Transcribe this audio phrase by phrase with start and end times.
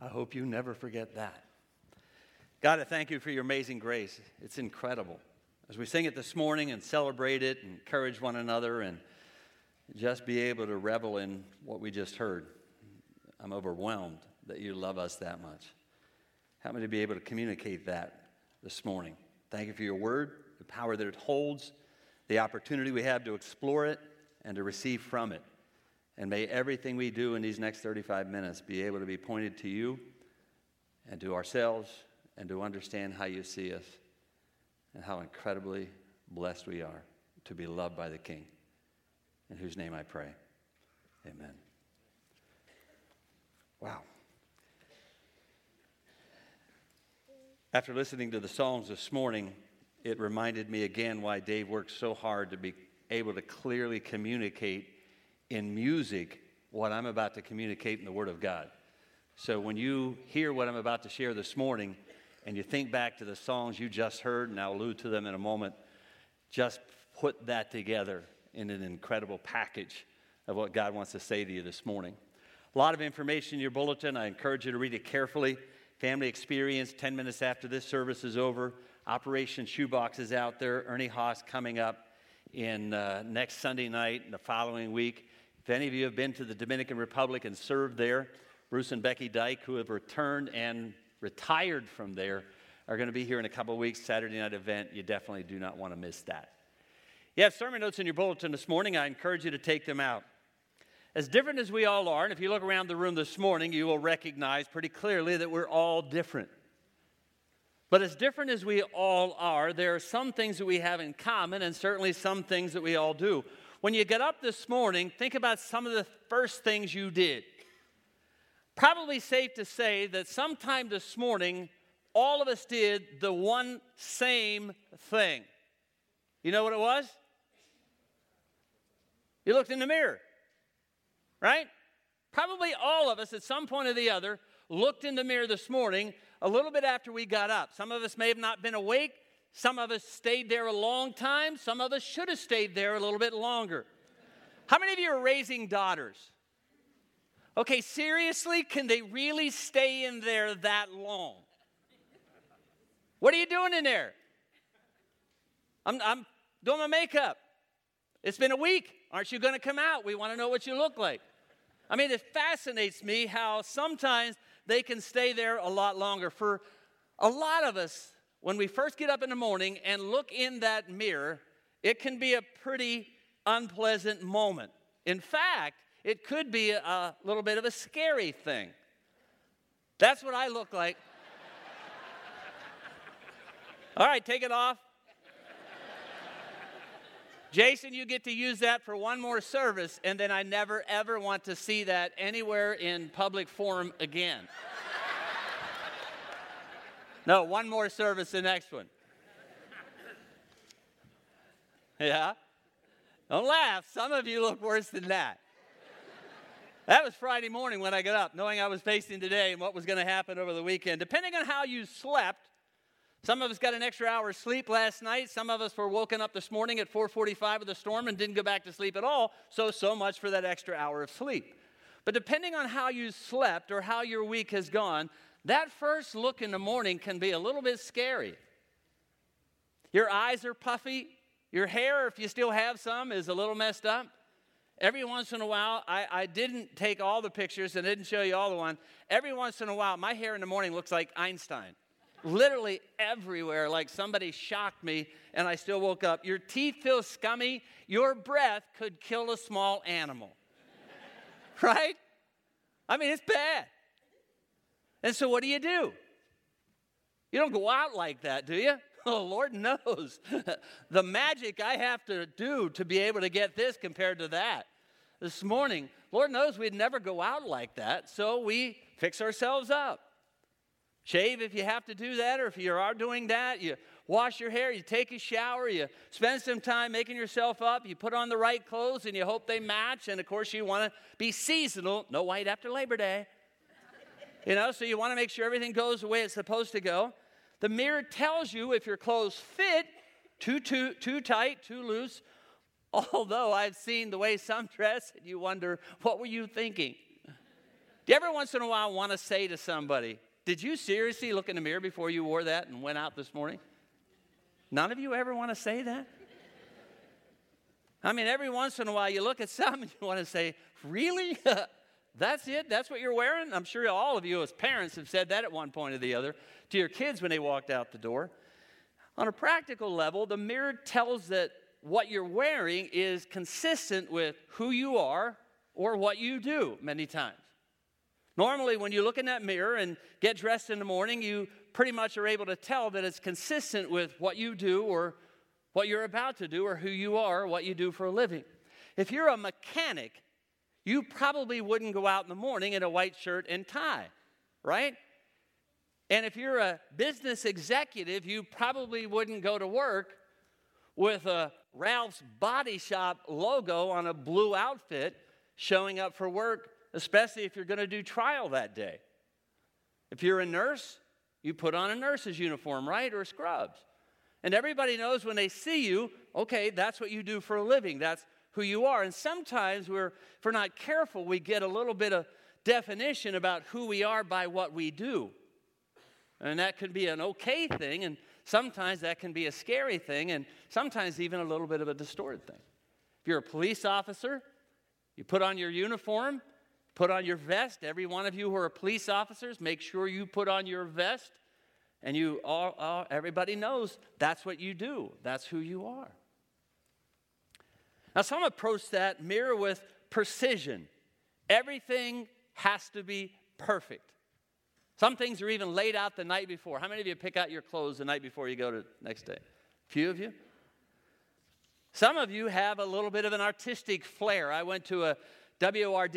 [0.00, 1.44] I hope you never forget that.
[2.60, 4.20] God, I thank you for your amazing grace.
[4.40, 5.18] It's incredible.
[5.68, 8.98] As we sing it this morning and celebrate it and encourage one another and
[9.96, 12.46] just be able to revel in what we just heard,
[13.40, 15.72] I'm overwhelmed that you love us that much.
[16.60, 18.22] Help me to be able to communicate that
[18.62, 19.16] this morning.
[19.50, 21.72] Thank you for your word, the power that it holds,
[22.28, 23.98] the opportunity we have to explore it
[24.44, 25.42] and to receive from it.
[26.18, 29.56] And may everything we do in these next 35 minutes be able to be pointed
[29.58, 30.00] to you
[31.08, 31.88] and to ourselves
[32.36, 33.84] and to understand how you see us
[34.94, 35.88] and how incredibly
[36.28, 37.04] blessed we are
[37.44, 38.44] to be loved by the King,
[39.48, 40.28] in whose name I pray.
[41.24, 41.54] Amen.
[43.80, 44.00] Wow.
[47.72, 49.52] After listening to the songs this morning,
[50.02, 52.74] it reminded me again why Dave worked so hard to be
[53.08, 54.97] able to clearly communicate
[55.50, 58.68] in music what I'm about to communicate in the Word of God.
[59.36, 61.96] So when you hear what I'm about to share this morning
[62.44, 65.26] and you think back to the songs you just heard, and I'll allude to them
[65.26, 65.74] in a moment,
[66.50, 66.80] just
[67.18, 68.24] put that together
[68.54, 70.06] in an incredible package
[70.46, 72.14] of what God wants to say to you this morning.
[72.74, 74.16] A lot of information in your bulletin.
[74.16, 75.56] I encourage you to read it carefully.
[75.98, 78.74] Family experience 10 minutes after this service is over.
[79.06, 80.84] Operation Shoebox is out there.
[80.86, 82.08] Ernie Haase coming up
[82.52, 85.28] in uh, next Sunday night and the following week.
[85.68, 88.28] If any of you have been to the Dominican Republic and served there,
[88.70, 92.44] Bruce and Becky Dyke, who have returned and retired from there,
[92.88, 94.94] are going to be here in a couple of weeks, Saturday night event.
[94.94, 96.52] You definitely do not want to miss that.
[97.36, 98.96] You have sermon notes in your bulletin this morning.
[98.96, 100.24] I encourage you to take them out.
[101.14, 103.74] As different as we all are, and if you look around the room this morning,
[103.74, 106.48] you will recognize pretty clearly that we're all different.
[107.90, 111.12] But as different as we all are, there are some things that we have in
[111.12, 113.44] common, and certainly some things that we all do.
[113.80, 117.44] When you get up this morning, think about some of the first things you did.
[118.74, 121.68] Probably safe to say that sometime this morning,
[122.12, 124.72] all of us did the one same
[125.10, 125.44] thing.
[126.42, 127.06] You know what it was?
[129.44, 130.18] You looked in the mirror,
[131.40, 131.66] right?
[132.32, 135.70] Probably all of us at some point or the other looked in the mirror this
[135.70, 136.12] morning
[136.42, 137.70] a little bit after we got up.
[137.76, 139.12] Some of us may have not been awake,
[139.52, 141.56] some of us stayed there a long time.
[141.56, 143.86] Some of us should have stayed there a little bit longer.
[144.66, 146.16] How many of you are raising daughters?
[147.56, 151.34] Okay, seriously, can they really stay in there that long?
[153.18, 154.12] What are you doing in there?
[155.84, 156.26] I'm, I'm
[156.62, 157.36] doing my makeup.
[158.22, 158.92] It's been a week.
[159.10, 160.04] Aren't you going to come out?
[160.04, 161.20] We want to know what you look like.
[161.90, 164.36] I mean, it fascinates me how sometimes
[164.66, 166.30] they can stay there a lot longer.
[166.30, 166.60] For
[167.18, 170.60] a lot of us, when we first get up in the morning and look in
[170.60, 171.40] that mirror,
[171.82, 173.08] it can be a pretty
[173.46, 174.70] unpleasant moment.
[175.06, 178.70] In fact, it could be a little bit of a scary thing.
[179.98, 180.96] That's what I look like.
[183.96, 184.78] All right, take it off.
[187.50, 191.18] Jason, you get to use that for one more service, and then I never ever
[191.18, 194.46] want to see that anywhere in public forum again.
[197.28, 198.86] No, one more service, the next one.
[202.00, 202.32] Yeah?
[203.28, 203.84] Don't laugh.
[203.92, 205.38] Some of you look worse than that.
[206.86, 209.74] That was Friday morning when I got up, knowing I was facing today and what
[209.74, 211.00] was going to happen over the weekend.
[211.00, 212.48] Depending on how you slept,
[213.24, 215.28] some of us got an extra hour of sleep last night.
[215.28, 218.36] Some of us were woken up this morning at 4:45 with a storm and didn't
[218.36, 219.34] go back to sleep at all.
[219.50, 221.54] So so much for that extra hour of sleep.
[222.06, 225.10] But depending on how you slept or how your week has gone,
[225.48, 228.34] that first look in the morning can be a little bit scary.
[229.92, 231.08] Your eyes are puffy.
[231.50, 234.06] Your hair, if you still have some, is a little messed up.
[234.80, 238.22] Every once in a while, I, I didn't take all the pictures and didn't show
[238.22, 238.76] you all the one.
[239.08, 241.74] Every once in a while, my hair in the morning looks like Einstein.
[242.22, 246.26] Literally everywhere, like somebody shocked me and I still woke up.
[246.26, 247.62] Your teeth feel scummy.
[247.86, 250.36] Your breath could kill a small animal.
[251.62, 251.94] right?
[252.86, 253.64] I mean, it's bad.
[255.02, 255.92] And so, what do you do?
[257.30, 258.76] You don't go out like that, do you?
[259.06, 260.20] Oh, Lord knows
[260.90, 264.66] the magic I have to do to be able to get this compared to that.
[265.18, 270.00] This morning, Lord knows we'd never go out like that, so we fix ourselves up.
[271.04, 274.40] Shave if you have to do that, or if you are doing that, you wash
[274.40, 278.12] your hair, you take a shower, you spend some time making yourself up, you put
[278.12, 280.08] on the right clothes, and you hope they match.
[280.08, 283.26] And of course, you want to be seasonal, no white after Labor Day.
[284.48, 286.80] You know, so you want to make sure everything goes the way it's supposed to
[286.80, 287.12] go.
[287.60, 289.84] The mirror tells you if your clothes fit
[290.40, 292.22] too, too, too tight, too loose.
[292.94, 296.94] Although I've seen the way some dress, and you wonder, what were you thinking?
[297.26, 297.32] Do
[298.06, 301.50] you ever once in a while want to say to somebody, Did you seriously look
[301.50, 303.58] in the mirror before you wore that and went out this morning?
[304.70, 306.08] None of you ever want to say that?
[308.02, 310.24] I mean, every once in a while you look at some and you want to
[310.24, 311.36] say, Really?
[312.18, 312.68] That's it?
[312.68, 313.52] That's what you're wearing?
[313.52, 316.14] I'm sure all of you, as parents, have said that at one point or the
[316.14, 316.34] other
[316.70, 318.30] to your kids when they walked out the door.
[319.16, 321.50] On a practical level, the mirror tells that
[321.80, 325.36] what you're wearing is consistent with who you are
[325.74, 327.36] or what you do many times.
[328.36, 331.92] Normally, when you look in that mirror and get dressed in the morning, you pretty
[331.92, 335.16] much are able to tell that it's consistent with what you do or
[335.72, 338.10] what you're about to do or who you are, or what you do for a
[338.10, 338.44] living.
[338.96, 340.22] If you're a mechanic,
[340.88, 344.06] you probably wouldn't go out in the morning in a white shirt and tie,
[344.64, 344.94] right?
[346.08, 350.14] And if you're a business executive, you probably wouldn't go to work
[350.96, 355.14] with a Ralph's Body Shop logo on a blue outfit
[355.56, 358.98] showing up for work, especially if you're going to do trial that day.
[360.10, 360.98] If you're a nurse,
[361.42, 363.12] you put on a nurse's uniform, right?
[363.12, 363.78] Or scrubs.
[364.42, 367.98] And everybody knows when they see you, okay, that's what you do for a living.
[367.98, 368.24] That's
[368.58, 369.04] who you are.
[369.04, 372.26] And sometimes we're, if we're not careful, we get a little bit of
[372.64, 375.30] definition about who we are by what we do.
[376.40, 380.32] And that could be an okay thing, and sometimes that can be a scary thing,
[380.32, 382.58] and sometimes even a little bit of a distorted thing.
[383.22, 384.42] If you're a police officer,
[385.16, 386.42] you put on your uniform,
[386.96, 387.84] put on your vest.
[387.84, 391.30] Every one of you who are police officers, make sure you put on your vest.
[392.02, 395.12] And you all, all everybody knows that's what you do.
[395.22, 396.10] That's who you are.
[398.18, 399.80] Now, some approach that mirror with
[400.10, 400.88] precision.
[401.48, 404.12] Everything has to be perfect.
[404.96, 406.80] Some things are even laid out the night before.
[406.80, 409.26] How many of you pick out your clothes the night before you go to next
[409.26, 409.36] day?
[409.36, 410.32] A few of you?
[411.92, 414.50] Some of you have a little bit of an artistic flair.
[414.50, 415.16] I went to a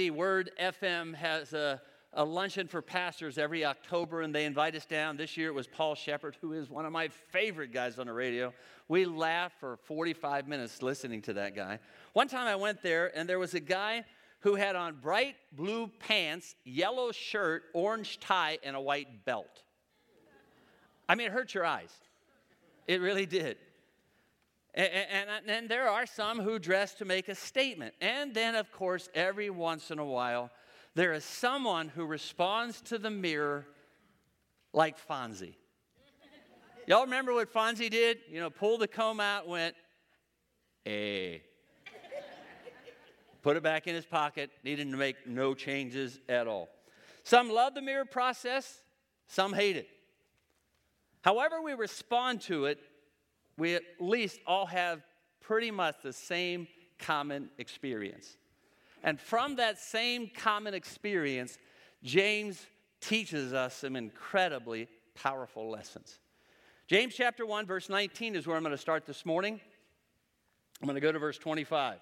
[0.09, 1.79] Word FM has a,
[2.13, 5.15] a luncheon for pastors every October, and they invite us down.
[5.15, 8.13] This year it was Paul Shepard, who is one of my favorite guys on the
[8.13, 8.53] radio.
[8.89, 11.79] We laughed for 45 minutes listening to that guy.
[12.13, 14.03] One time I went there, and there was a guy
[14.41, 19.63] who had on bright blue pants, yellow shirt, orange tie, and a white belt.
[21.07, 21.93] I mean, it hurt your eyes.
[22.87, 23.57] It really did.
[24.73, 27.93] And, uh, then there are some who dress to make a statement.
[27.99, 30.49] And then, of course, every once in a while,
[30.95, 33.65] there is someone who responds to the mirror
[34.73, 35.55] like Fonzie.
[36.87, 38.19] Y'all remember what Fonzie did?
[38.29, 39.75] You know, pulled the comb out, went,
[40.83, 41.43] hey.
[43.41, 46.69] Put it back in his pocket, needed to make no changes at all.
[47.23, 48.83] Some love the mirror process,
[49.27, 49.87] some hate it.
[51.21, 52.79] However, we respond to it
[53.61, 55.03] we at least all have
[55.39, 56.67] pretty much the same
[56.97, 58.37] common experience.
[59.03, 61.57] And from that same common experience,
[62.03, 62.65] James
[62.99, 66.19] teaches us some incredibly powerful lessons.
[66.87, 69.59] James chapter 1, verse 19 is where I'm going to start this morning.
[70.81, 71.99] I'm going to go to verse 25.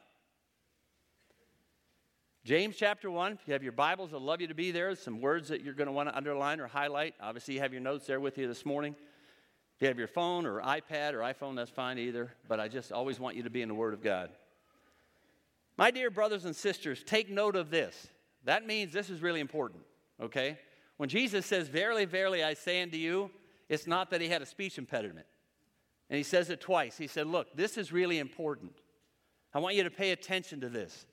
[2.45, 4.95] James chapter 1, if you have your Bibles, I'd love you to be there.
[4.95, 7.13] Some words that you're going to want to underline or highlight.
[7.21, 8.95] Obviously, you have your notes there with you this morning.
[9.75, 12.91] If you have your phone or iPad or iPhone, that's fine either, but I just
[12.91, 14.31] always want you to be in the Word of God.
[15.79, 18.09] My dear brothers and sisters, take note of this.
[18.43, 19.83] That means this is really important,
[20.21, 20.59] okay?
[20.97, 23.31] When Jesus says, Verily, verily, I say unto you,
[23.69, 25.25] it's not that he had a speech impediment.
[26.09, 26.97] And he says it twice.
[26.97, 28.73] He said, Look, this is really important.
[29.53, 31.05] I want you to pay attention to this.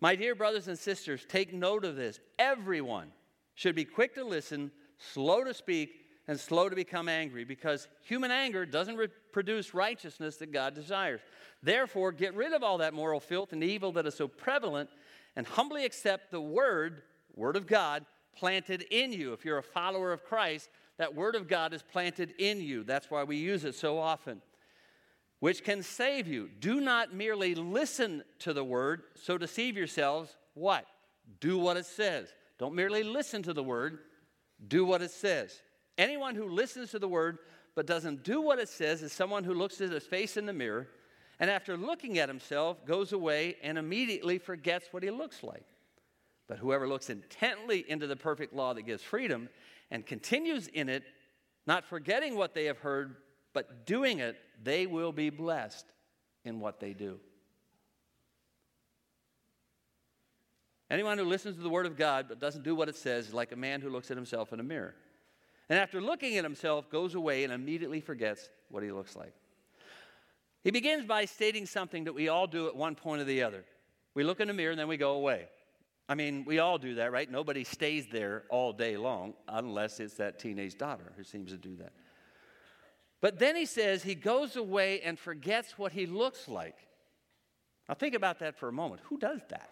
[0.00, 2.20] My dear brothers and sisters, take note of this.
[2.38, 3.12] Everyone
[3.52, 8.30] should be quick to listen, slow to speak, and slow to become angry because human
[8.30, 11.20] anger doesn't re- produce righteousness that God desires.
[11.62, 14.90] Therefore, get rid of all that moral filth and evil that is so prevalent
[15.36, 17.02] and humbly accept the word,
[17.34, 18.04] word of God,
[18.36, 19.32] planted in you.
[19.32, 22.84] If you're a follower of Christ, that word of God is planted in you.
[22.84, 24.40] That's why we use it so often,
[25.40, 26.48] which can save you.
[26.60, 30.36] Do not merely listen to the word, so deceive yourselves.
[30.54, 30.86] What?
[31.40, 32.32] Do what it says.
[32.58, 33.98] Don't merely listen to the word,
[34.66, 35.60] do what it says.
[35.96, 37.38] Anyone who listens to the word
[37.74, 40.52] but doesn't do what it says is someone who looks at his face in the
[40.52, 40.88] mirror
[41.40, 45.64] and after looking at himself goes away and immediately forgets what he looks like.
[46.46, 49.48] But whoever looks intently into the perfect law that gives freedom
[49.90, 51.02] and continues in it,
[51.66, 53.16] not forgetting what they have heard,
[53.52, 55.86] but doing it, they will be blessed
[56.44, 57.18] in what they do.
[60.90, 63.34] Anyone who listens to the word of God but doesn't do what it says is
[63.34, 64.94] like a man who looks at himself in a mirror
[65.68, 69.32] and after looking at himself, goes away and immediately forgets what he looks like.
[70.62, 73.64] He begins by stating something that we all do at one point or the other.
[74.14, 75.48] We look in the mirror and then we go away.
[76.08, 77.30] I mean, we all do that, right?
[77.30, 81.76] Nobody stays there all day long unless it's that teenage daughter who seems to do
[81.76, 81.92] that.
[83.20, 86.76] But then he says he goes away and forgets what he looks like.
[87.88, 89.00] Now, think about that for a moment.
[89.04, 89.70] Who does that?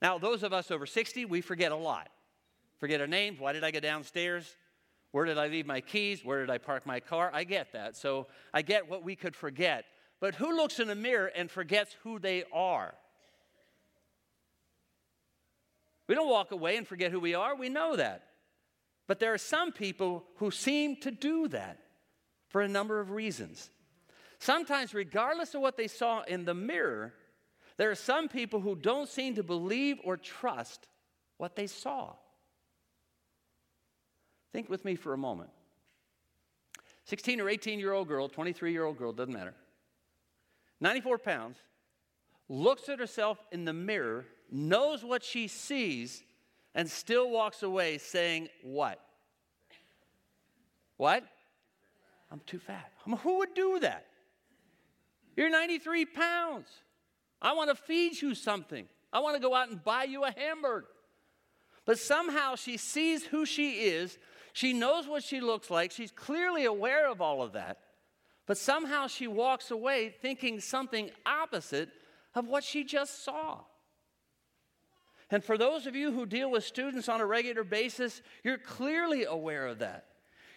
[0.00, 2.08] Now, those of us over 60, we forget a lot.
[2.82, 3.38] Forget our names.
[3.38, 4.56] Why did I go downstairs?
[5.12, 6.24] Where did I leave my keys?
[6.24, 7.30] Where did I park my car?
[7.32, 7.96] I get that.
[7.96, 9.84] So I get what we could forget.
[10.18, 12.92] But who looks in a mirror and forgets who they are?
[16.08, 17.54] We don't walk away and forget who we are.
[17.54, 18.24] We know that.
[19.06, 21.78] But there are some people who seem to do that
[22.48, 23.70] for a number of reasons.
[24.40, 27.14] Sometimes, regardless of what they saw in the mirror,
[27.76, 30.88] there are some people who don't seem to believe or trust
[31.36, 32.14] what they saw.
[34.52, 35.50] Think with me for a moment.
[37.04, 39.54] 16 or 18 year old girl, 23 year old girl, doesn't matter.
[40.80, 41.56] 94 pounds,
[42.48, 46.22] looks at herself in the mirror, knows what she sees,
[46.74, 49.00] and still walks away saying, What?
[50.96, 51.24] What?
[52.30, 52.90] I'm too fat.
[53.06, 54.06] I mean, who would do that?
[55.36, 56.68] You're 93 pounds.
[57.40, 58.86] I want to feed you something.
[59.12, 60.86] I want to go out and buy you a hamburger.
[61.84, 64.18] But somehow she sees who she is.
[64.52, 65.92] She knows what she looks like.
[65.92, 67.78] She's clearly aware of all of that.
[68.46, 71.88] But somehow she walks away thinking something opposite
[72.34, 73.60] of what she just saw.
[75.30, 79.24] And for those of you who deal with students on a regular basis, you're clearly
[79.24, 80.06] aware of that.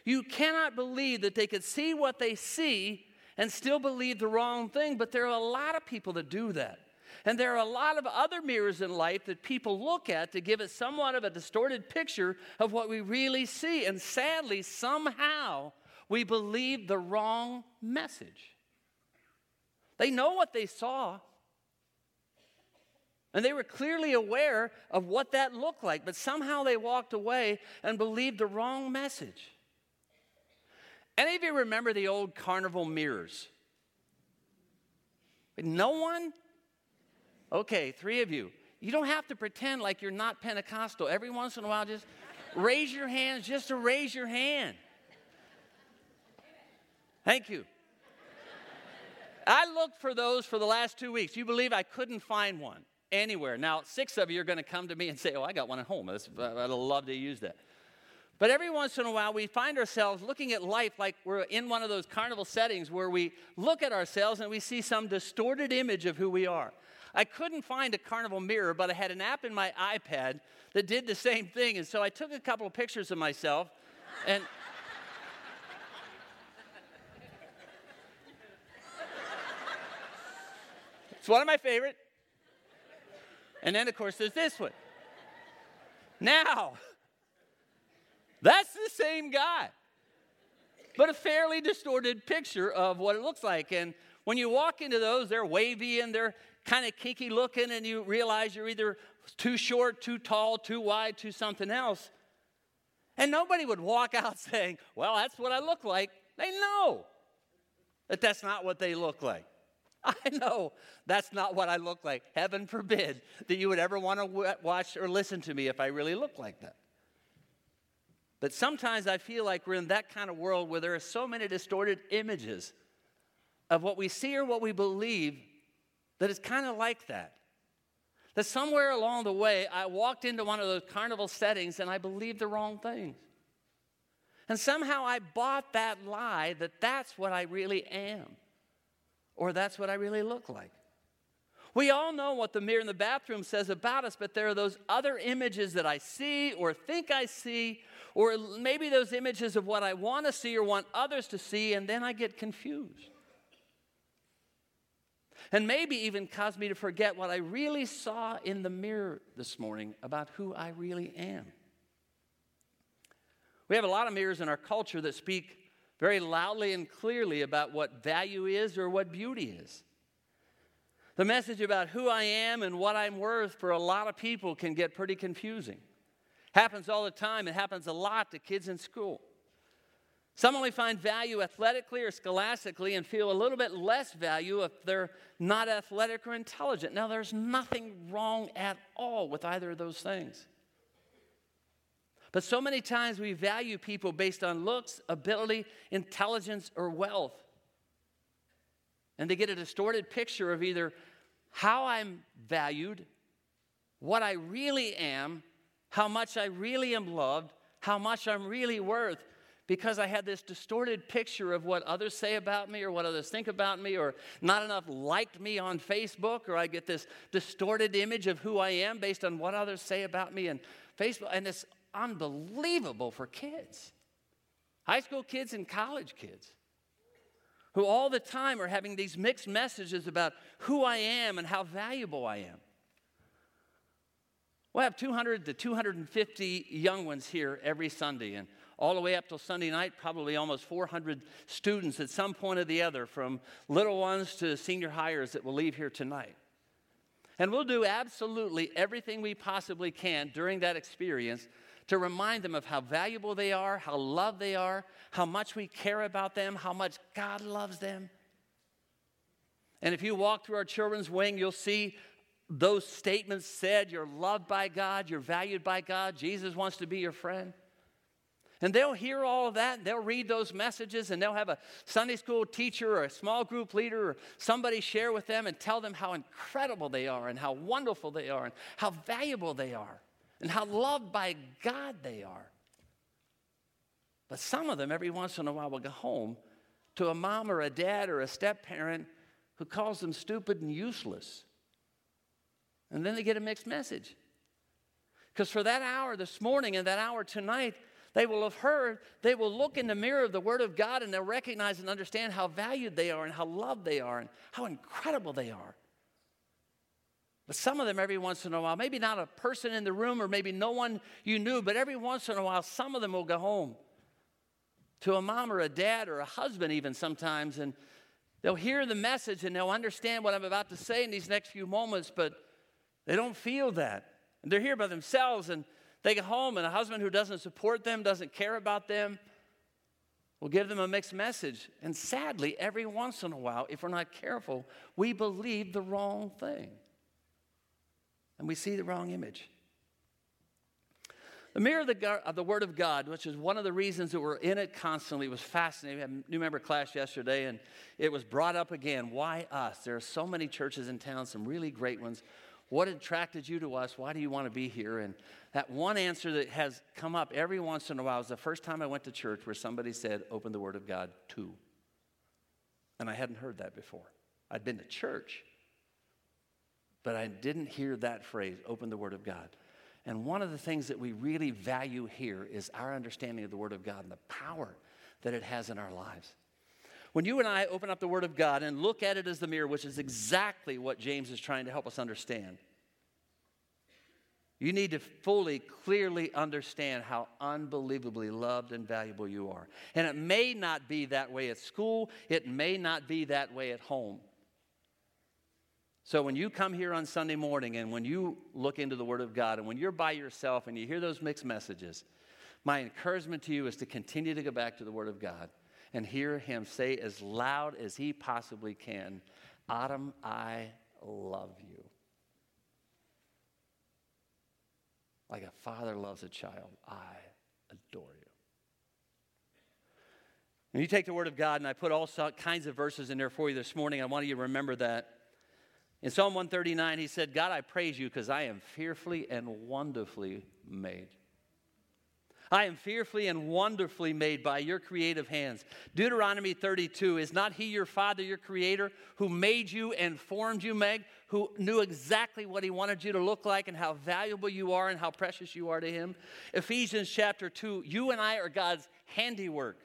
[0.04, 3.06] You cannot believe that they could see what they see
[3.38, 6.52] and still believe the wrong thing, but there are a lot of people that do
[6.54, 6.80] that.
[7.25, 10.41] And there are a lot of other mirrors in life that people look at to
[10.41, 13.86] give us somewhat of a distorted picture of what we really see.
[13.86, 15.72] And sadly, somehow,
[16.08, 18.55] we believe the wrong message.
[19.98, 21.20] They know what they saw,
[23.34, 27.60] and they were clearly aware of what that looked like, but somehow they walked away
[27.84, 29.51] and believed the wrong message.
[31.17, 33.48] Any of you remember the old carnival mirrors?
[35.58, 36.34] No one?
[37.56, 38.52] Okay, three of you.
[38.82, 41.08] You don't have to pretend like you're not Pentecostal.
[41.08, 42.06] Every once in a while, just
[42.54, 44.76] raise your hands just to raise your hand.
[47.24, 47.64] Thank you.
[49.48, 51.38] I looked for those for the last two weeks.
[51.38, 52.82] You believe I couldn't find one
[53.14, 53.58] anywhere.
[53.58, 55.70] Now, six of you are going to come to me and say, Oh, I got
[55.70, 56.10] one at home.
[56.10, 57.56] Uh, I'd love to use that.
[58.38, 61.70] But every once in a while, we find ourselves looking at life like we're in
[61.70, 65.72] one of those carnival settings where we look at ourselves and we see some distorted
[65.72, 66.74] image of who we are.
[67.16, 70.42] I couldn't find a carnival mirror, but I had an app in my iPad
[70.74, 71.78] that did the same thing.
[71.78, 73.70] And so I took a couple of pictures of myself
[74.28, 74.44] and.
[81.12, 81.96] it's one of my favorite.
[83.64, 84.72] And then, of course, there's this one.
[86.20, 86.74] Now,
[88.42, 89.70] that's the same guy,
[90.98, 93.72] but a fairly distorted picture of what it looks like.
[93.72, 93.94] And
[94.24, 98.04] when you walk into those, they're wavy and they're kind of kinky looking, and you
[98.04, 98.98] realize you're either
[99.38, 102.10] too short, too tall, too wide, too something else.
[103.18, 106.10] And nobody would walk out saying, Well, that's what I look like.
[106.38, 107.06] They know
[108.10, 109.46] that that's not what they look like.
[110.04, 110.74] I know
[111.08, 112.24] that's not what I look like.
[112.36, 115.88] Heaven forbid that you would ever want to watch or listen to me if I
[115.88, 116.76] really look like that.
[118.42, 121.28] But sometimes I feel like we're in that kind of world where there are so
[121.28, 122.74] many distorted images
[123.70, 125.40] of what we see or what we believe
[126.20, 127.34] that it's kind of like that.
[128.36, 131.98] That somewhere along the way, I walked into one of those carnival settings and I
[131.98, 133.16] believed the wrong things.
[134.48, 138.26] And somehow I bought that lie that that's what I really am,
[139.36, 140.72] or that's what I really look like.
[141.74, 144.54] We all know what the mirror in the bathroom says about us, but there are
[144.54, 147.82] those other images that I see or think I see
[148.14, 151.74] or maybe those images of what I want to see or want others to see,
[151.74, 153.10] and then I get confused.
[155.52, 159.60] And maybe even cause me to forget what I really saw in the mirror this
[159.60, 161.46] morning about who I really am.
[163.68, 165.58] We have a lot of mirrors in our culture that speak
[166.00, 169.84] very loudly and clearly about what value is or what beauty is.
[171.16, 174.54] The message about who I am and what I'm worth for a lot of people
[174.54, 175.80] can get pretty confusing.
[176.52, 177.48] Happens all the time.
[177.48, 179.22] It happens a lot to kids in school.
[180.36, 184.84] Some only find value athletically or scholastically and feel a little bit less value if
[184.84, 186.94] they're not athletic or intelligent.
[186.94, 190.46] Now, there's nothing wrong at all with either of those things.
[192.34, 197.42] But so many times we value people based on looks, ability, intelligence, or wealth.
[199.18, 200.92] And they get a distorted picture of either
[201.51, 203.06] how I'm valued
[204.00, 205.44] what I really am,
[205.89, 209.24] how much I really am loved, how much I'm really worth,
[209.68, 213.30] because I had this distorted picture of what others say about me or what others
[213.30, 217.96] think about me, or not enough liked me on Facebook, or I get this distorted
[217.96, 220.60] image of who I am based on what others say about me and
[221.00, 221.30] Facebook.
[221.32, 223.94] And it's unbelievable for kids,
[224.84, 226.54] high school kids and college kids,
[227.74, 231.64] who all the time are having these mixed messages about who I am and how
[231.64, 232.58] valuable I am.
[234.74, 239.27] We'll have 200 to 250 young ones here every Sunday, and all the way up
[239.27, 244.00] till Sunday night, probably almost 400 students at some point or the other, from little
[244.00, 246.36] ones to senior hires that will leave here tonight.
[247.39, 251.48] And we'll do absolutely everything we possibly can during that experience
[251.88, 255.67] to remind them of how valuable they are, how loved they are, how much we
[255.67, 258.10] care about them, how much God loves them.
[259.82, 261.96] And if you walk through our children's wing, you'll see
[262.50, 267.00] those statements said you're loved by God, you're valued by God, Jesus wants to be
[267.00, 267.53] your friend.
[268.66, 271.60] And they'll hear all of that, and they'll read those messages, and they'll have a
[271.84, 275.80] Sunday school teacher or a small group leader or somebody share with them and tell
[275.80, 280.02] them how incredible they are, and how wonderful they are, and how valuable they are,
[280.42, 282.50] and how loved by God they are.
[284.30, 286.36] But some of them, every once in a while, will go home
[286.96, 289.06] to a mom or a dad or a step parent
[289.58, 291.44] who calls them stupid and useless.
[292.90, 294.16] And then they get a mixed message.
[295.32, 297.76] Because for that hour this morning and that hour tonight,
[298.16, 301.04] they will have heard, they will look in the mirror of the Word of God
[301.04, 304.30] and they'll recognize and understand how valued they are and how loved they are and
[304.54, 305.76] how incredible they are.
[307.46, 309.92] But some of them, every once in a while, maybe not a person in the
[309.92, 313.02] room or maybe no one you knew, but every once in a while, some of
[313.02, 313.76] them will go home
[315.02, 317.74] to a mom or a dad or a husband, even sometimes, and
[318.42, 321.50] they'll hear the message and they'll understand what I'm about to say in these next
[321.50, 322.34] few moments, but
[323.06, 324.06] they don't feel that.
[324.42, 325.66] And they're here by themselves and
[326.06, 329.18] they get home, and a husband who doesn't support them, doesn't care about them,
[330.40, 331.68] will give them a mixed message.
[331.82, 336.29] And sadly, every once in a while, if we're not careful, we believe the wrong
[336.40, 336.70] thing.
[338.38, 339.50] And we see the wrong image.
[341.56, 344.12] The mirror of the, of the, Word of God, which is one of the reasons
[344.12, 345.98] that we're in it constantly, was fascinating.
[345.98, 347.60] We had a new member class yesterday, and
[347.98, 349.10] it was brought up again.
[349.10, 349.79] Why us?
[349.79, 352.22] There are so many churches in town, some really great ones.
[352.70, 353.98] What attracted you to us?
[353.98, 355.00] Why do you want to be here?
[355.00, 355.14] And
[355.54, 358.64] that one answer that has come up every once in a while is the first
[358.64, 361.54] time I went to church where somebody said, Open the Word of God to.
[363.00, 364.12] And I hadn't heard that before.
[364.50, 365.44] I'd been to church,
[367.04, 369.50] but I didn't hear that phrase, open the Word of God.
[370.06, 373.58] And one of the things that we really value here is our understanding of the
[373.58, 374.75] Word of God and the power
[375.22, 376.34] that it has in our lives.
[377.16, 379.40] When you and I open up the Word of God and look at it as
[379.40, 382.58] the mirror, which is exactly what James is trying to help us understand,
[384.60, 389.70] you need to fully, clearly understand how unbelievably loved and valuable you are.
[389.96, 393.72] And it may not be that way at school, it may not be that way
[393.72, 394.20] at home.
[396.04, 399.22] So when you come here on Sunday morning and when you look into the Word
[399.22, 402.04] of God and when you're by yourself and you hear those mixed messages,
[402.66, 405.50] my encouragement to you is to continue to go back to the Word of God
[405.96, 409.22] and hear him say as loud as he possibly can,
[409.70, 410.68] Adam, I
[411.01, 411.86] love you.
[415.29, 417.16] Like a father loves a child, I
[417.72, 418.27] adore you.
[420.74, 423.18] And you take the Word of God, and I put all kinds of verses in
[423.18, 424.01] there for you this morning.
[424.01, 425.08] I want you to remember that.
[426.01, 430.46] In Psalm 139, he said, God, I praise you because I am fearfully and wonderfully
[430.68, 431.08] made.
[432.51, 435.66] I am fearfully and wonderfully made by your creative hands.
[435.96, 440.74] Deuteronomy 32 Is not he your father, your creator, who made you and formed you,
[440.74, 444.74] Meg, who knew exactly what he wanted you to look like and how valuable you
[444.74, 446.16] are and how precious you are to him?
[446.53, 449.79] Ephesians chapter 2 You and I are God's handiwork,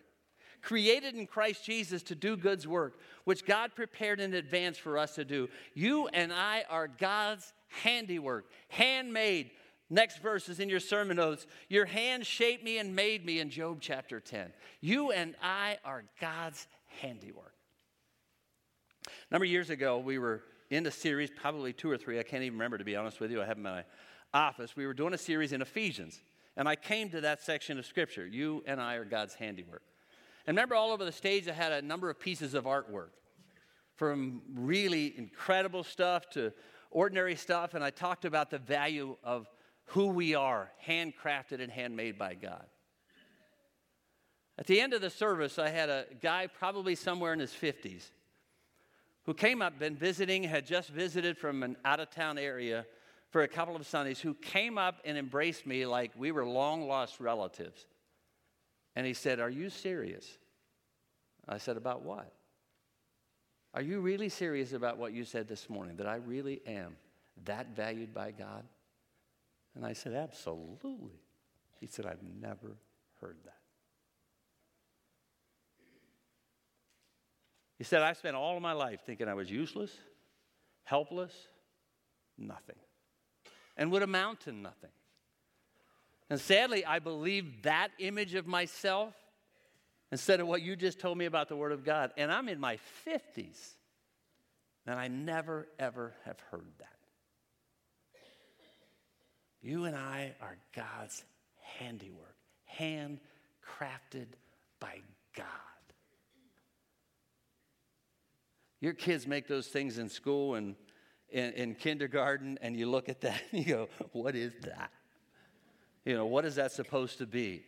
[0.61, 5.14] created in Christ Jesus to do God's work, which God prepared in advance for us
[5.14, 5.49] to do.
[5.75, 9.51] You and I are God's handiwork, handmade
[9.90, 11.46] Next verse is in your sermon notes.
[11.68, 14.53] Your hand shaped me and made me in Job chapter 10.
[14.81, 16.68] You and I are God's
[17.00, 17.55] handiwork.
[19.07, 22.22] A number of years ago, we were in a series, probably two or three, I
[22.22, 23.42] can't even remember to be honest with you.
[23.42, 23.85] I have in my
[24.33, 24.76] office.
[24.76, 26.22] We were doing a series in Ephesians,
[26.57, 28.24] and I came to that section of scripture.
[28.24, 29.83] You and I are God's handiwork.
[30.46, 33.11] And remember, all over the stage, I had a number of pieces of artwork
[33.96, 36.53] from really incredible stuff to
[36.92, 39.48] ordinary stuff, and I talked about the value of
[39.90, 42.64] who we are, handcrafted and handmade by God.
[44.57, 48.11] At the end of the service, I had a guy probably somewhere in his 50s
[49.24, 52.87] who came up, been visiting, had just visited from an out of town area
[53.31, 56.87] for a couple of Sundays who came up and embraced me like we were long
[56.87, 57.87] lost relatives.
[58.94, 60.38] And he said, Are you serious?
[61.48, 62.33] I said, About what?
[63.74, 65.96] Are you really serious about what you said this morning?
[65.96, 66.96] That I really am
[67.44, 68.64] that valued by God?
[69.74, 71.20] And I said, Absolutely.
[71.80, 72.76] He said, I've never
[73.20, 73.54] heard that.
[77.78, 79.90] He said, I spent all of my life thinking I was useless,
[80.85, 81.33] helpless,
[82.37, 82.76] nothing,
[83.74, 84.90] and would amount to nothing.
[86.28, 89.14] And sadly, I believed that image of myself
[90.12, 92.12] instead of what you just told me about the Word of God.
[92.18, 93.70] And I'm in my 50s,
[94.87, 97.00] and I never, ever have heard that.
[99.62, 101.23] You and I are God's
[101.79, 102.37] handiwork,
[102.79, 104.27] handcrafted
[104.79, 105.01] by
[105.37, 105.46] God.
[108.81, 110.75] Your kids make those things in school and
[111.29, 114.90] in, in, kindergarten, and you look at that and you go, What is that?
[116.05, 117.62] You know, what is that supposed to be?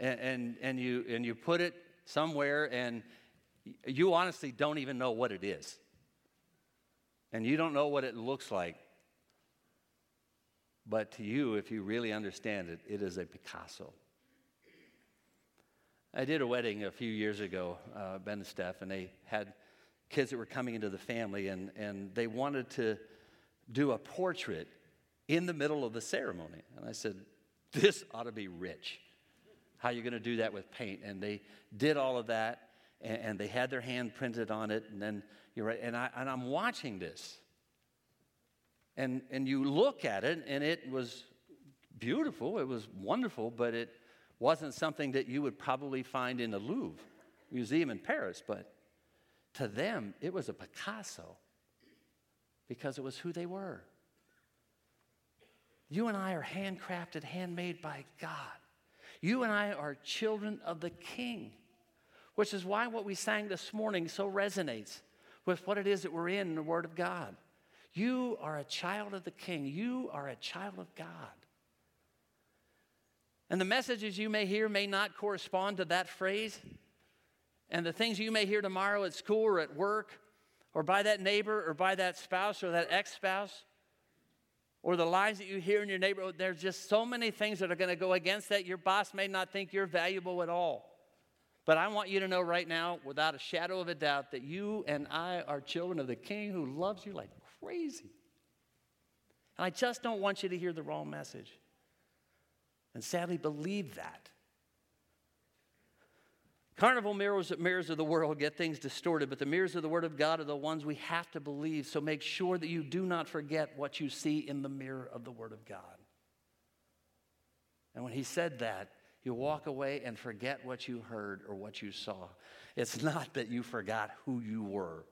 [0.00, 3.02] And, and, and, you, and you put it somewhere, and
[3.86, 5.78] you honestly don't even know what it is.
[7.32, 8.76] And you don't know what it looks like.
[10.88, 13.92] But to you, if you really understand it, it is a Picasso.
[16.14, 19.52] I did a wedding a few years ago, uh, Ben and Steph, and they had
[20.08, 22.96] kids that were coming into the family, and, and they wanted to
[23.70, 24.68] do a portrait
[25.28, 26.62] in the middle of the ceremony.
[26.76, 27.16] And I said,
[27.72, 28.98] This ought to be rich.
[29.76, 31.00] How are you going to do that with paint?
[31.04, 31.42] And they
[31.76, 32.70] did all of that,
[33.02, 35.22] and, and they had their hand printed on it, and then
[35.54, 35.78] you're right.
[35.82, 37.38] And, I, and I'm watching this.
[38.98, 41.22] And, and you look at it, and it was
[42.00, 43.90] beautiful, it was wonderful, but it
[44.40, 47.00] wasn't something that you would probably find in the Louvre
[47.52, 48.42] Museum in Paris.
[48.44, 48.74] But
[49.54, 51.36] to them, it was a Picasso
[52.68, 53.82] because it was who they were.
[55.88, 58.32] You and I are handcrafted, handmade by God.
[59.20, 61.52] You and I are children of the King,
[62.34, 65.02] which is why what we sang this morning so resonates
[65.46, 67.36] with what it is that we're in in the Word of God.
[67.94, 69.66] You are a child of the King.
[69.66, 71.06] You are a child of God.
[73.50, 76.58] And the messages you may hear may not correspond to that phrase.
[77.70, 80.12] And the things you may hear tomorrow at school or at work
[80.74, 83.64] or by that neighbor or by that spouse or that ex spouse
[84.82, 87.70] or the lies that you hear in your neighborhood, there's just so many things that
[87.70, 88.64] are going to go against that.
[88.64, 90.88] Your boss may not think you're valuable at all.
[91.66, 94.42] But I want you to know right now, without a shadow of a doubt, that
[94.42, 97.28] you and I are children of the King who loves you like
[97.62, 98.10] crazy.
[99.56, 101.52] And I just don't want you to hear the wrong message.
[102.94, 104.28] And sadly, believe that.
[106.76, 110.04] Carnival mirrors, mirrors of the world get things distorted, but the mirrors of the Word
[110.04, 111.86] of God are the ones we have to believe.
[111.86, 115.24] So make sure that you do not forget what you see in the mirror of
[115.24, 115.80] the Word of God.
[117.96, 118.90] And when he said that,
[119.24, 122.28] you walk away and forget what you heard or what you saw.
[122.76, 125.04] It's not that you forgot who you were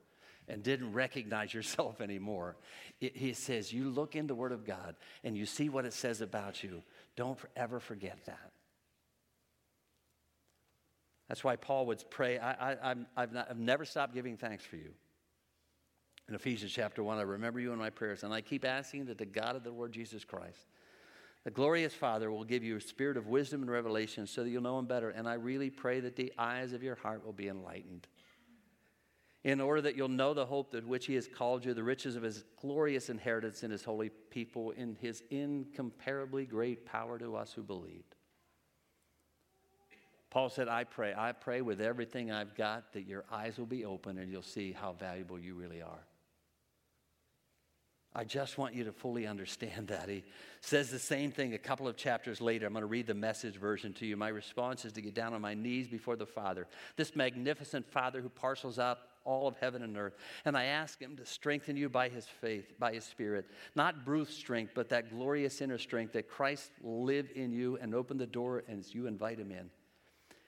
[0.47, 2.55] and didn't recognize yourself anymore.
[2.99, 5.93] It, he says, You look in the Word of God and you see what it
[5.93, 6.83] says about you.
[7.15, 8.51] Don't ever forget that.
[11.27, 12.39] That's why Paul would pray.
[12.39, 14.93] I, have never stopped giving thanks for you.
[16.29, 19.17] In Ephesians chapter 1, I remember you in my prayers, and I keep asking that
[19.17, 20.67] the God of the Lord Jesus Christ,
[21.43, 24.61] the glorious Father, will give you a spirit of wisdom and revelation so that you'll
[24.61, 25.09] know Him better.
[25.09, 28.07] And I really pray that the eyes of your heart will be enlightened
[29.47, 32.17] in order that you'll know the hope that which he has called you, the riches
[32.17, 37.53] of his glorious inheritance in his holy people, in his incomparably great power to us
[37.53, 38.15] who believed.
[40.29, 43.85] Paul said, I pray, I pray with everything I've got that your eyes will be
[43.85, 46.05] open and you'll see how valuable you really are.
[48.15, 50.09] I just want you to fully understand that.
[50.09, 50.23] He
[50.61, 52.65] says the same thing a couple of chapters later.
[52.65, 54.17] I'm going to read the message version to you.
[54.17, 58.21] My response is to get down on my knees before the Father, this magnificent Father
[58.21, 60.15] who parcels out all of heaven and earth.
[60.45, 63.45] And I ask him to strengthen you by his faith, by his spirit.
[63.75, 68.17] Not brute strength, but that glorious inner strength that Christ live in you and open
[68.17, 69.69] the door as you invite him in.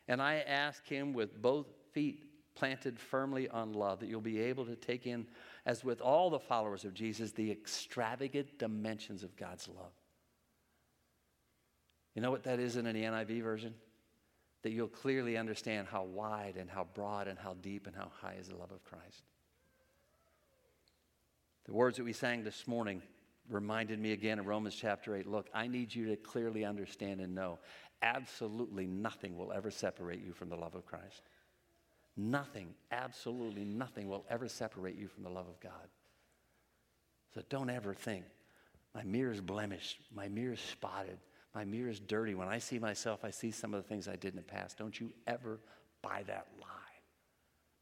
[0.07, 2.23] And I ask him with both feet
[2.55, 5.27] planted firmly on love that you'll be able to take in
[5.65, 9.93] as with all the followers of Jesus, the extravagant dimensions of God's love.
[12.15, 13.73] You know what that is in an NIV version?
[14.63, 18.35] That you'll clearly understand how wide and how broad and how deep and how high
[18.39, 19.23] is the love of Christ.
[21.65, 23.01] The words that we sang this morning
[23.49, 27.35] reminded me again in Romans chapter 8 look, I need you to clearly understand and
[27.35, 27.59] know
[28.01, 31.28] absolutely nothing will ever separate you from the love of Christ.
[32.21, 35.87] Nothing, absolutely nothing will ever separate you from the love of God.
[37.33, 38.25] So don't ever think,
[38.93, 39.99] My mirror is blemished.
[40.13, 41.17] My mirror is spotted.
[41.55, 42.35] My mirror is dirty.
[42.35, 44.77] When I see myself, I see some of the things I did in the past.
[44.77, 45.61] Don't you ever
[46.01, 46.67] buy that lie.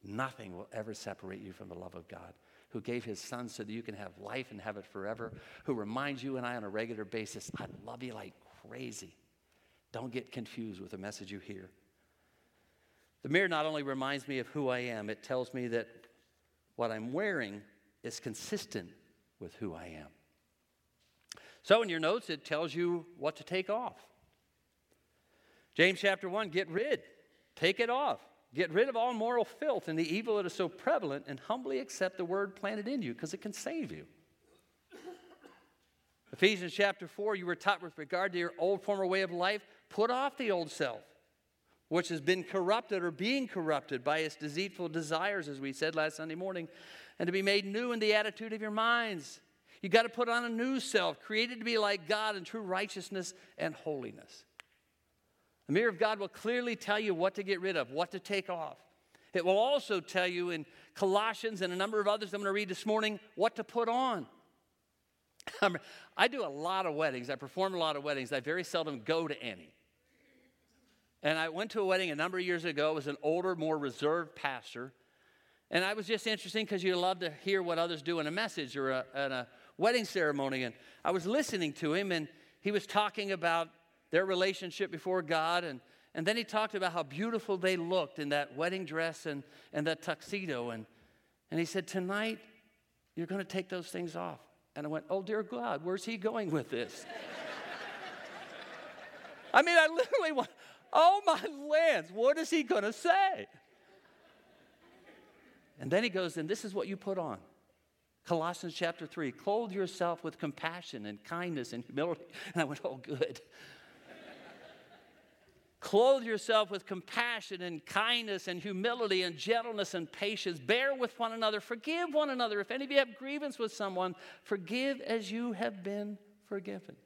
[0.04, 2.32] Nothing will ever separate you from the love of God,
[2.68, 5.32] who gave his son so that you can have life and have it forever,
[5.64, 9.16] who reminds you and I on a regular basis, I love you like crazy.
[9.90, 11.70] Don't get confused with the message you hear.
[13.22, 15.88] The mirror not only reminds me of who I am, it tells me that
[16.76, 17.62] what I'm wearing
[18.02, 18.90] is consistent
[19.40, 20.08] with who I am.
[21.62, 23.96] So, in your notes, it tells you what to take off.
[25.74, 27.02] James chapter 1 get rid,
[27.56, 28.20] take it off.
[28.54, 31.80] Get rid of all moral filth and the evil that is so prevalent, and humbly
[31.80, 34.06] accept the word planted in you because it can save you.
[36.32, 39.66] Ephesians chapter 4, you were taught with regard to your old former way of life,
[39.88, 41.00] put off the old self,
[41.88, 46.16] which has been corrupted or being corrupted by its deceitful desires, as we said last
[46.16, 46.68] Sunday morning,
[47.18, 49.40] and to be made new in the attitude of your minds.
[49.82, 52.60] You got to put on a new self, created to be like God in true
[52.60, 54.44] righteousness and holiness.
[55.66, 58.18] The mirror of God will clearly tell you what to get rid of, what to
[58.18, 58.78] take off.
[59.34, 62.52] It will also tell you in Colossians and a number of others I'm going to
[62.52, 64.26] read this morning what to put on.
[66.16, 67.30] I do a lot of weddings.
[67.30, 68.32] I perform a lot of weddings.
[68.32, 69.74] I very seldom go to any.
[71.22, 72.92] And I went to a wedding a number of years ago.
[72.92, 74.92] It was an older, more reserved pastor.
[75.70, 78.30] And I was just interesting because you love to hear what others do in a
[78.30, 80.62] message or a, a wedding ceremony.
[80.62, 82.28] And I was listening to him, and
[82.60, 83.68] he was talking about
[84.10, 85.64] their relationship before God.
[85.64, 85.80] And,
[86.14, 89.86] and then he talked about how beautiful they looked in that wedding dress and, and
[89.86, 90.70] that tuxedo.
[90.70, 90.86] And,
[91.50, 92.38] and he said, Tonight,
[93.14, 94.40] you're going to take those things off.
[94.74, 97.04] And I went, Oh, dear God, where's he going with this?
[99.52, 100.32] I mean, I literally
[100.92, 103.46] Oh, my lands, what is he going to say?
[105.80, 107.38] And then he goes, And this is what you put on.
[108.24, 112.24] Colossians chapter 3 clothe yourself with compassion and kindness and humility.
[112.54, 113.40] And I went, Oh, good.
[115.80, 120.58] Clothe yourself with compassion and kindness and humility and gentleness and patience.
[120.58, 121.60] Bear with one another.
[121.60, 122.60] Forgive one another.
[122.60, 126.96] If any of you have grievance with someone, forgive as you have been forgiven.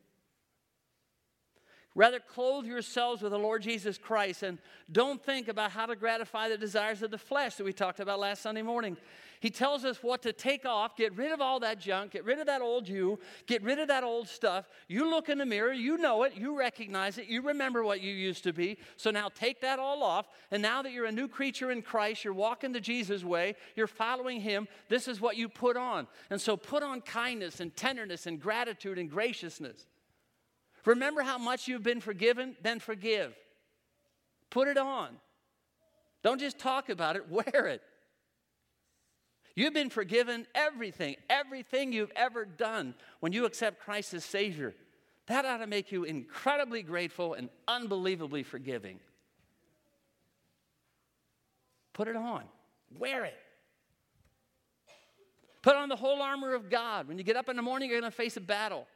[1.94, 4.58] Rather, clothe yourselves with the Lord Jesus Christ and
[4.90, 8.18] don't think about how to gratify the desires of the flesh that we talked about
[8.18, 8.96] last Sunday morning.
[9.40, 12.38] He tells us what to take off, get rid of all that junk, get rid
[12.38, 14.68] of that old you, get rid of that old stuff.
[14.88, 18.14] You look in the mirror, you know it, you recognize it, you remember what you
[18.14, 18.78] used to be.
[18.96, 20.28] So now take that all off.
[20.50, 23.88] And now that you're a new creature in Christ, you're walking the Jesus way, you're
[23.88, 26.06] following Him, this is what you put on.
[26.30, 29.88] And so put on kindness and tenderness and gratitude and graciousness.
[30.84, 32.56] Remember how much you've been forgiven?
[32.62, 33.34] Then forgive.
[34.50, 35.16] Put it on.
[36.22, 37.82] Don't just talk about it, wear it.
[39.54, 44.74] You've been forgiven everything, everything you've ever done when you accept Christ as Savior.
[45.26, 48.98] That ought to make you incredibly grateful and unbelievably forgiving.
[51.92, 52.44] Put it on,
[52.98, 53.36] wear it.
[55.60, 57.06] Put on the whole armor of God.
[57.06, 58.86] When you get up in the morning, you're going to face a battle.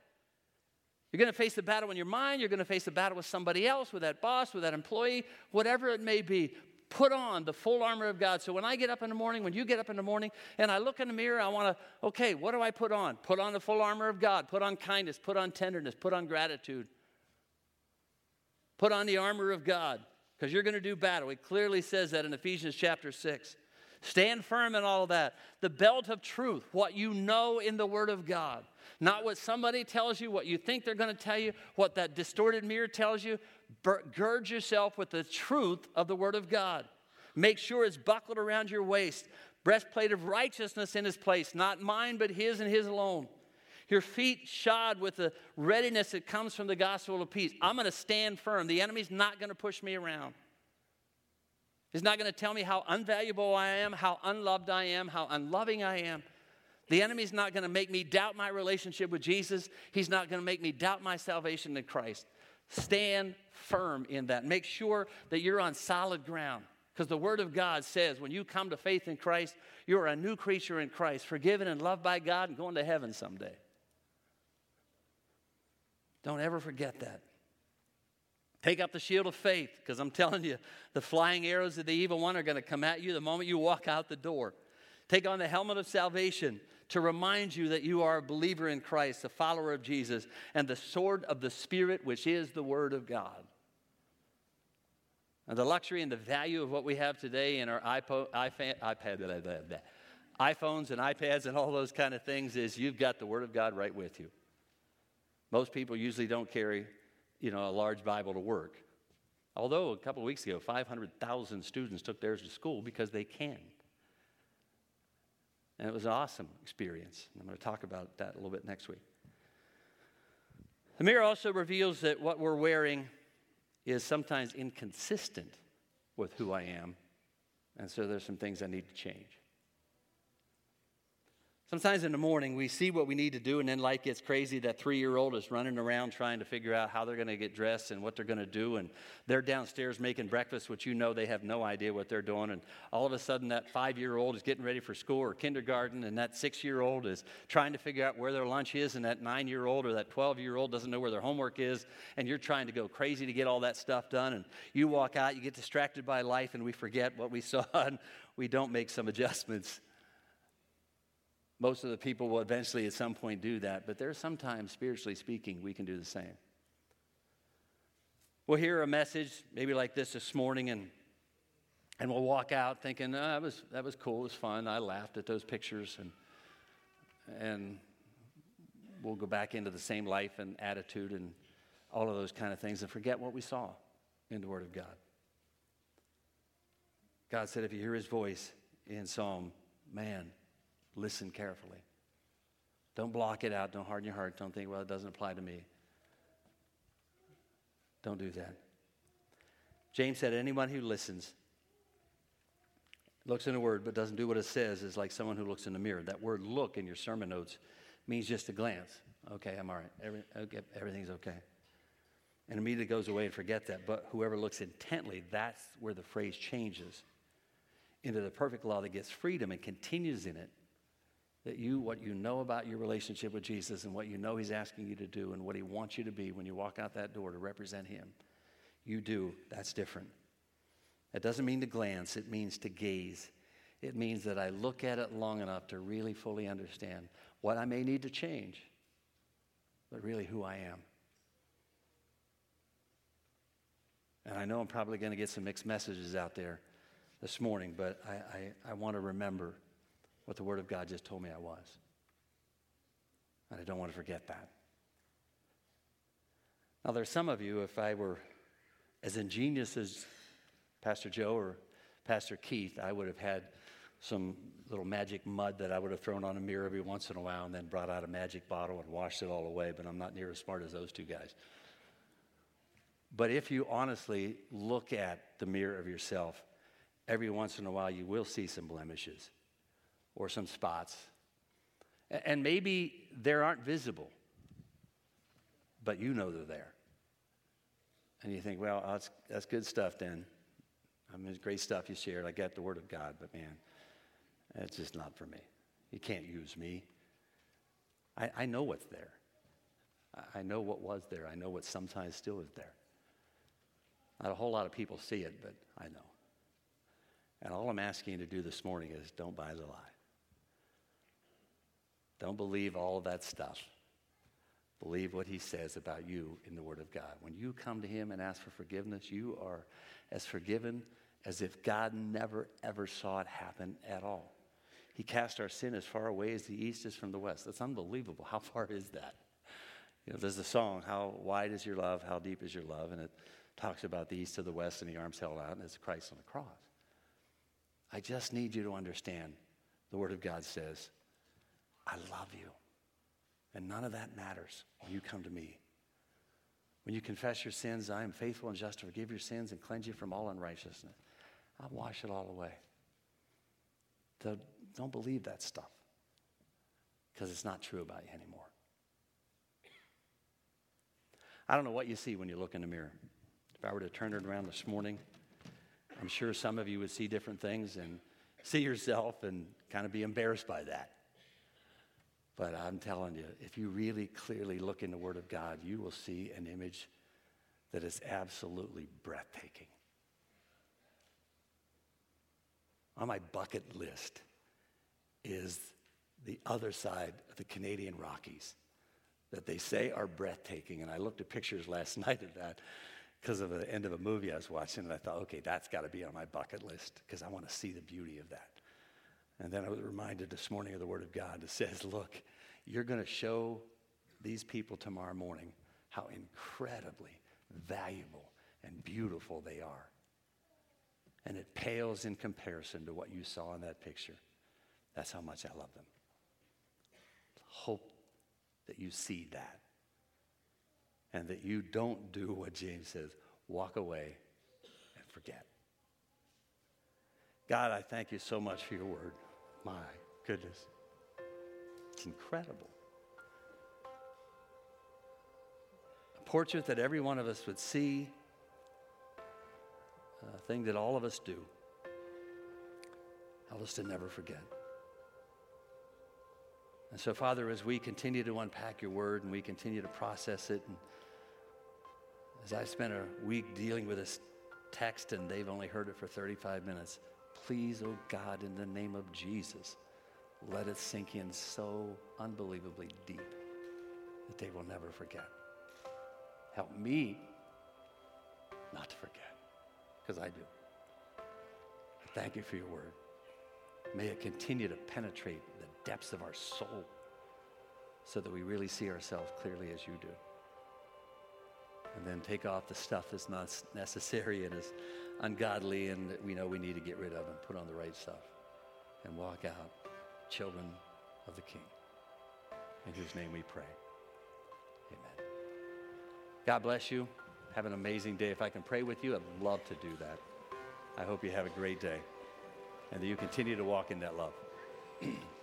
[1.16, 2.42] You're going to face the battle in your mind.
[2.42, 5.24] You're going to face the battle with somebody else, with that boss, with that employee,
[5.50, 6.52] whatever it may be
[6.90, 8.42] put on the full armor of God.
[8.42, 10.30] So when I get up in the morning, when you get up in the morning,
[10.58, 13.16] and I look in the mirror, I want to, okay, what do I put on?
[13.16, 14.46] Put on the full armor of God.
[14.48, 15.18] Put on kindness.
[15.18, 15.94] Put on tenderness.
[15.94, 16.86] Put on gratitude.
[18.76, 20.00] Put on the armor of God
[20.38, 21.30] because you're going to do battle.
[21.30, 23.56] It clearly says that in Ephesians chapter 6.
[24.00, 25.34] Stand firm in all of that.
[25.60, 28.64] The belt of truth, what you know in the Word of God.
[29.00, 32.14] Not what somebody tells you, what you think they're going to tell you, what that
[32.14, 33.38] distorted mirror tells you.
[34.14, 36.86] Gird yourself with the truth of the Word of God.
[37.34, 39.26] Make sure it's buckled around your waist.
[39.64, 43.26] Breastplate of righteousness in his place, not mine, but his and his alone.
[43.88, 47.52] Your feet shod with the readiness that comes from the gospel of peace.
[47.60, 48.66] I'm going to stand firm.
[48.66, 50.34] The enemy's not going to push me around.
[51.96, 55.28] He's not going to tell me how unvaluable I am, how unloved I am, how
[55.30, 56.22] unloving I am.
[56.90, 59.70] The enemy's not going to make me doubt my relationship with Jesus.
[59.92, 62.26] He's not going to make me doubt my salvation in Christ.
[62.68, 64.44] Stand firm in that.
[64.44, 66.64] Make sure that you're on solid ground.
[66.92, 69.54] Because the Word of God says when you come to faith in Christ,
[69.86, 73.14] you're a new creature in Christ, forgiven and loved by God and going to heaven
[73.14, 73.54] someday.
[76.24, 77.22] Don't ever forget that.
[78.66, 80.56] Take up the shield of faith, because I'm telling you,
[80.92, 83.48] the flying arrows of the evil one are going to come at you the moment
[83.48, 84.54] you walk out the door.
[85.08, 88.80] Take on the helmet of salvation to remind you that you are a believer in
[88.80, 92.92] Christ, a follower of Jesus, and the sword of the Spirit, which is the Word
[92.92, 93.44] of God.
[95.46, 98.80] And the luxury and the value of what we have today in our iPod, iPad,
[98.80, 99.78] iPad blah, blah, blah,
[100.40, 103.52] iPhones and iPads and all those kind of things is you've got the Word of
[103.52, 104.26] God right with you.
[105.52, 106.84] Most people usually don't carry,
[107.40, 108.76] you know, a large Bible to work.
[109.56, 113.58] Although a couple of weeks ago, 500,000 students took theirs to school because they can.
[115.78, 117.28] And it was an awesome experience.
[117.38, 119.02] I'm going to talk about that a little bit next week.
[120.98, 123.06] The mirror also reveals that what we're wearing
[123.84, 125.52] is sometimes inconsistent
[126.16, 126.96] with who I am.
[127.78, 129.38] And so there's some things I need to change.
[131.70, 134.20] Sometimes in the morning, we see what we need to do, and then life gets
[134.20, 134.60] crazy.
[134.60, 137.36] That three year old is running around trying to figure out how they're going to
[137.36, 138.76] get dressed and what they're going to do.
[138.76, 138.88] And
[139.26, 142.50] they're downstairs making breakfast, which you know they have no idea what they're doing.
[142.50, 145.34] And all of a sudden, that five year old is getting ready for school or
[145.34, 148.94] kindergarten, and that six year old is trying to figure out where their lunch is,
[148.94, 151.58] and that nine year old or that 12 year old doesn't know where their homework
[151.58, 151.84] is.
[152.16, 154.34] And you're trying to go crazy to get all that stuff done.
[154.34, 157.64] And you walk out, you get distracted by life, and we forget what we saw,
[157.74, 157.98] and
[158.36, 159.80] we don't make some adjustments.
[161.58, 165.14] Most of the people will eventually at some point do that, but there's sometimes, spiritually
[165.14, 166.36] speaking, we can do the same.
[168.46, 170.88] We'll hear a message, maybe like this this morning, and,
[171.98, 174.68] and we'll walk out thinking, oh, that, was, that was cool, it was fun.
[174.68, 176.12] I laughed at those pictures, and,
[177.40, 177.78] and
[179.02, 181.32] we'll go back into the same life and attitude and
[181.90, 183.70] all of those kind of things and forget what we saw
[184.30, 184.84] in the Word of God.
[187.30, 188.52] God said, if you hear His voice
[188.86, 189.52] in Psalm,
[189.92, 190.30] man,
[190.96, 191.78] Listen carefully.
[192.94, 193.70] Don't block it out.
[193.70, 194.38] Don't harden your heart.
[194.38, 195.64] Don't think, well, it doesn't apply to me.
[198.02, 198.54] Don't do that.
[199.92, 201.32] James said, anyone who listens,
[203.26, 205.66] looks in a word, but doesn't do what it says is like someone who looks
[205.66, 206.02] in the mirror.
[206.02, 207.58] That word look in your sermon notes
[208.06, 208.90] means just a glance.
[209.32, 209.90] Okay, I'm all right.
[210.02, 211.34] Every, okay, everything's okay.
[212.48, 213.86] And immediately goes away and forget that.
[213.86, 217.02] But whoever looks intently, that's where the phrase changes
[218.04, 220.48] into the perfect law that gets freedom and continues in it
[221.46, 224.50] that you, what you know about your relationship with Jesus and what you know He's
[224.50, 226.92] asking you to do and what He wants you to be when you walk out
[226.94, 228.08] that door to represent Him,
[228.84, 229.32] you do.
[229.48, 230.08] That's different.
[231.14, 233.30] It doesn't mean to glance, it means to gaze.
[233.80, 237.08] It means that I look at it long enough to really fully understand
[237.42, 238.60] what I may need to change,
[239.92, 240.78] but really who I am.
[244.24, 246.60] And I know I'm probably going to get some mixed messages out there
[247.22, 249.54] this morning, but I, I, I want to remember
[250.26, 251.64] what the Word of God just told me I was.
[253.50, 254.48] And I don't want to forget that.
[256.84, 258.18] Now, there's some of you, if I were
[259.02, 260.04] as ingenious as
[260.82, 261.56] Pastor Joe or
[262.06, 263.42] Pastor Keith, I would have had
[264.00, 264.36] some
[264.68, 267.20] little magic mud that I would have thrown on a mirror every once in a
[267.20, 269.98] while and then brought out a magic bottle and washed it all away, but I'm
[269.98, 271.34] not near as smart as those two guys.
[273.16, 276.40] But if you honestly look at the mirror of yourself,
[277.08, 279.30] every once in a while you will see some blemishes
[280.16, 280.96] or some spots.
[282.10, 284.10] And maybe they aren't visible,
[285.84, 286.72] but you know they're there.
[288.22, 290.24] And you think, well, that's, that's good stuff then.
[291.12, 292.26] I mean, it's great stuff you shared.
[292.26, 293.56] I get the Word of God, but man,
[294.56, 295.38] it's just not for me.
[295.92, 296.84] You can't use me.
[298.18, 299.10] I, I know what's there.
[300.34, 301.28] I know what was there.
[301.30, 302.72] I know what sometimes still is there.
[304.22, 306.00] Not a whole lot of people see it, but I know.
[307.42, 309.95] And all I'm asking you to do this morning is don't buy the lie.
[312.18, 313.58] Don't believe all of that stuff.
[314.82, 317.14] Believe what he says about you in the Word of God.
[317.20, 319.66] When you come to him and ask for forgiveness, you are
[320.12, 320.82] as forgiven
[321.24, 324.34] as if God never, ever saw it happen at all.
[324.94, 327.44] He cast our sin as far away as the east is from the west.
[327.44, 328.26] That's unbelievable.
[328.30, 329.14] How far is that?
[330.06, 332.02] You know, there's a song, How Wide is Your Love?
[332.06, 332.92] How Deep is Your Love?
[332.92, 333.10] And it
[333.56, 336.12] talks about the east to the west and the arms held out, and it's Christ
[336.12, 336.44] on the cross.
[337.92, 339.32] I just need you to understand
[339.90, 340.90] the Word of God says,
[341.86, 342.48] I love you.
[343.54, 345.58] And none of that matters when you come to me.
[346.84, 349.60] When you confess your sins, I am faithful and just to forgive your sins and
[349.60, 350.94] cleanse you from all unrighteousness.
[351.60, 352.52] I'll wash it all away.
[354.22, 354.36] So
[354.76, 355.70] don't believe that stuff
[357.12, 358.44] because it's not true about you anymore.
[361.48, 362.92] I don't know what you see when you look in the mirror.
[363.54, 364.98] If I were to turn it around this morning,
[366.00, 368.00] I'm sure some of you would see different things and
[368.42, 370.90] see yourself and kind of be embarrassed by that.
[372.36, 375.78] But I'm telling you, if you really clearly look in the Word of God, you
[375.78, 376.88] will see an image
[377.72, 379.66] that is absolutely breathtaking.
[382.98, 384.22] On my bucket list
[385.24, 385.60] is
[386.24, 388.54] the other side of the Canadian Rockies
[389.32, 390.82] that they say are breathtaking.
[390.82, 392.60] And I looked at pictures last night of that
[393.20, 395.68] because of the end of a movie I was watching, and I thought, okay, that's
[395.68, 398.28] got to be on my bucket list because I want to see the beauty of
[398.28, 398.55] that.
[399.38, 402.22] And then I was reminded this morning of the Word of God that says, look,
[402.64, 403.60] you're going to show
[404.22, 405.52] these people tomorrow morning
[405.90, 407.20] how incredibly
[407.68, 408.30] valuable
[408.64, 409.90] and beautiful they are.
[411.26, 414.16] And it pales in comparison to what you saw in that picture.
[414.94, 415.84] That's how much I love them.
[417.44, 417.90] Hope
[418.66, 419.60] that you see that
[421.12, 423.10] and that you don't do what James says
[423.48, 424.16] walk away
[424.96, 425.46] and forget.
[427.48, 429.12] God, I thank you so much for your word.
[429.66, 429.72] My
[430.28, 430.64] goodness.
[431.92, 432.70] It's incredible.
[436.20, 438.08] A portrait that every one of us would see,
[440.22, 441.34] a thing that all of us do.
[443.48, 444.42] Help us to never forget.
[446.92, 450.50] And so, Father, as we continue to unpack your word and we continue to process
[450.50, 450.76] it, and
[452.44, 454.20] as I spent a week dealing with this
[454.70, 457.00] text and they've only heard it for 35 minutes,
[457.46, 459.76] please, oh God, in the name of Jesus,
[460.52, 461.86] let it sink in so
[462.18, 463.20] unbelievably deep
[464.26, 465.28] that they will never forget.
[466.54, 467.18] Help me
[468.74, 469.36] not to forget,
[470.00, 470.42] because I do.
[472.14, 472.92] Thank you for your word.
[473.94, 476.84] May it continue to penetrate the depths of our soul
[478.04, 480.08] so that we really see ourselves clearly as you do.
[481.96, 484.72] And then take off the stuff that's not necessary and is
[485.20, 487.74] ungodly and that we know we need to get rid of and put on the
[487.74, 488.22] right stuff
[489.04, 489.70] and walk out
[490.28, 490.64] children
[491.26, 491.62] of the King.
[492.86, 493.62] In whose name we pray.
[494.92, 495.28] Amen.
[496.46, 497.08] God bless you.
[497.54, 498.28] Have an amazing day.
[498.28, 500.18] If I can pray with you, I'd love to do that.
[500.98, 501.98] I hope you have a great day
[502.92, 504.32] and that you continue to walk in that love.